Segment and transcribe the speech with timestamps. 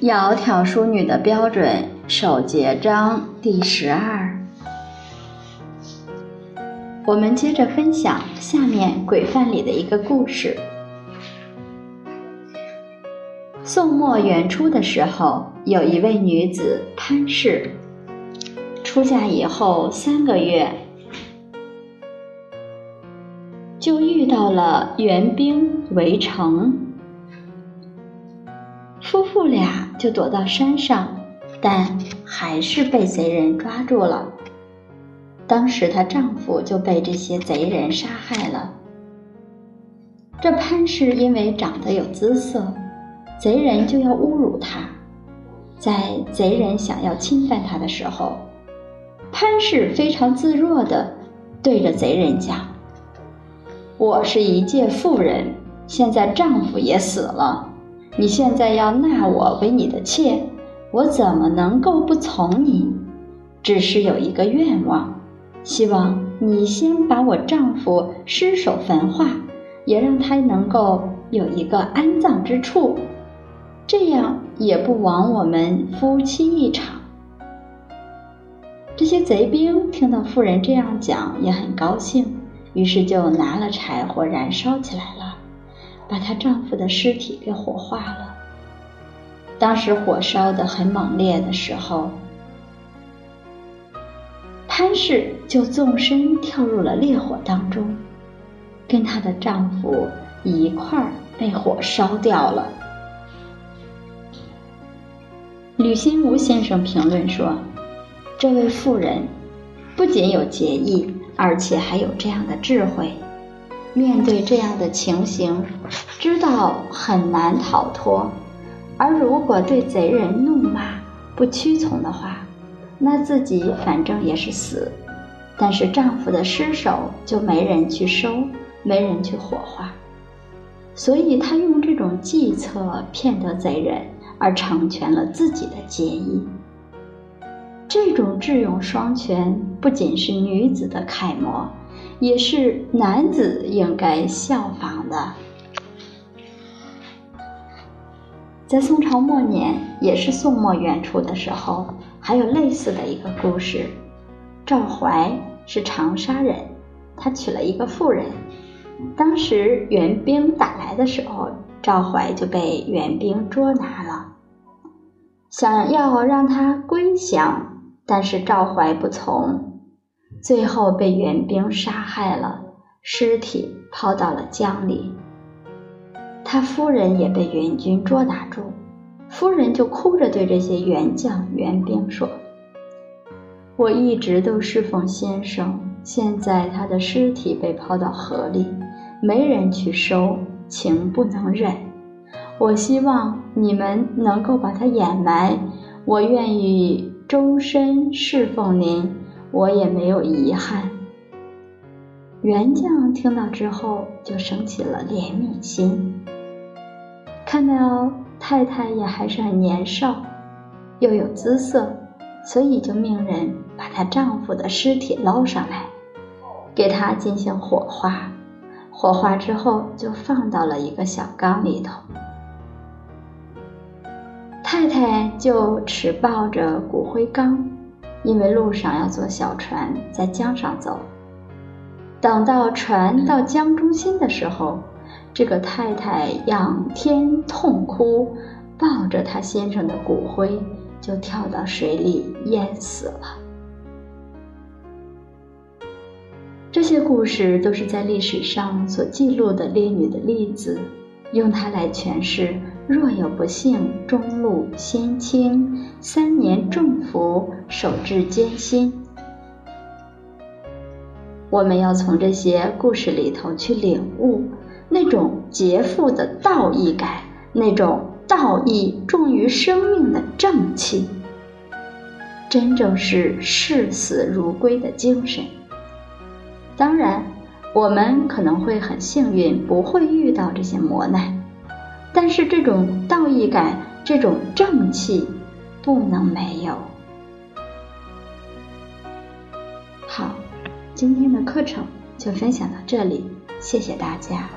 [0.00, 4.38] 窈窕淑女的标准首节章第十二。
[7.04, 10.56] 我们接着分享下面《鬼范》里的一个故事。
[13.64, 17.68] 宋末元初的时候，有一位女子潘氏，
[18.84, 20.70] 出嫁以后三个月，
[23.80, 26.87] 就遇到了援兵围城。
[29.18, 31.08] 夫妇俩就躲到山上，
[31.60, 34.28] 但还是被贼人抓住了。
[35.44, 38.72] 当时她丈夫就被这些贼人杀害了。
[40.40, 42.72] 这潘氏因为长得有姿色，
[43.40, 44.82] 贼人就要侮辱她。
[45.80, 45.92] 在
[46.30, 48.38] 贼人想要侵犯她的时候，
[49.32, 51.12] 潘氏非常自若地
[51.60, 52.68] 对着贼人讲
[53.98, 55.52] ：“我是一介妇人，
[55.88, 57.64] 现在丈夫也死了。”
[58.20, 60.42] 你现在要纳我为你的妾，
[60.90, 62.92] 我怎么能够不从你？
[63.62, 65.20] 只是有一个愿望，
[65.62, 69.28] 希望你先把我丈夫尸首焚化，
[69.84, 72.96] 也让他能够有一个安葬之处，
[73.86, 76.96] 这样也不枉我们夫妻一场。
[78.96, 82.34] 这些贼兵听到妇人这样讲，也很高兴，
[82.72, 85.27] 于是就拿了柴火燃烧起来了。
[86.08, 88.34] 把她丈夫的尸体给火化了。
[89.58, 92.10] 当时火烧得很猛烈的时候，
[94.66, 97.96] 潘氏就纵身跳入了烈火当中，
[98.86, 100.06] 跟她的丈夫
[100.44, 102.68] 一块儿被火烧掉了。
[105.76, 107.56] 吕新吴先生评论说
[108.38, 109.22] ：“这位妇人
[109.96, 113.12] 不仅有节义，而且还有这样的智慧。”
[113.98, 115.60] 面对这样的情形，
[116.20, 118.30] 知道很难逃脱，
[118.96, 121.00] 而如果对贼人怒骂
[121.34, 122.36] 不屈从的话，
[122.96, 124.88] 那自己反正也是死，
[125.58, 128.44] 但是丈夫的尸首就没人去收，
[128.84, 129.90] 没人去火化，
[130.94, 134.02] 所以她用这种计策骗得贼人，
[134.38, 136.46] 而成全了自己的结义。
[137.88, 141.68] 这种智勇双全，不仅是女子的楷模。
[142.20, 145.32] 也是男子应该效仿的。
[148.66, 151.86] 在宋朝末年，也是宋末元初的时候，
[152.20, 153.86] 还有类似的一个故事。
[154.66, 155.32] 赵怀
[155.64, 156.56] 是长沙人，
[157.16, 158.26] 他娶了一个妇人。
[159.16, 161.48] 当时援兵打来的时候，
[161.80, 164.26] 赵怀就被援兵捉拿了，
[165.48, 169.77] 想要让他归降，但是赵怀不从。
[170.40, 172.60] 最后被援兵杀害了，
[173.02, 175.12] 尸体抛到了江里。
[176.44, 178.62] 他夫人也被援军捉拿住，
[179.28, 182.28] 夫人就哭着对这些援将援兵说
[183.76, 188.66] ：“我一直都侍奉先生，现在他的尸体被抛到河里，
[189.20, 190.38] 没人去收，
[190.68, 191.74] 情不能忍。
[192.58, 195.58] 我希望你们能够把他掩埋，
[196.04, 199.14] 我愿意终身侍奉您。”
[199.50, 200.90] 我也没有遗憾。
[202.42, 206.24] 元将听到之后，就生起了怜悯心，
[207.44, 210.22] 看到太太也还是很年少，
[211.00, 211.92] 又有姿色，
[212.44, 215.86] 所以就命人把她丈夫的尸体捞上来，
[216.74, 218.30] 给她进行火化。
[218.90, 222.00] 火化之后，就放到了一个小缸里头。
[224.62, 227.77] 太太就持抱着骨灰缸。
[228.22, 230.98] 因为路上要坐小船，在江上走。
[232.20, 234.80] 等到船到江中心的时候，
[235.32, 238.36] 这个太太仰天痛哭，
[238.76, 240.60] 抱着她先生的骨灰
[241.00, 243.20] 就跳到水里淹死了。
[246.70, 250.78] 这些故事都是在历史上所记录的烈女的例子。
[251.32, 258.92] 用它来诠释：若有不幸，中路先清，三年重福，守至艰辛。
[261.50, 264.42] 我们要从这些故事里头去领悟
[264.88, 267.20] 那种劫富的道义感，
[267.52, 271.08] 那种道义重于生命的正气，
[272.50, 275.44] 真正是视死如归的精神。
[276.76, 277.22] 当然。
[277.74, 281.38] 我们可能会很幸运，不会遇到这些磨难，
[282.14, 285.28] 但是这种道义感、这种正气
[285.82, 286.74] 不能没有。
[290.18, 290.34] 好，
[290.96, 291.86] 今天的课程
[292.18, 293.24] 就分享到这里，
[293.60, 294.50] 谢谢大家。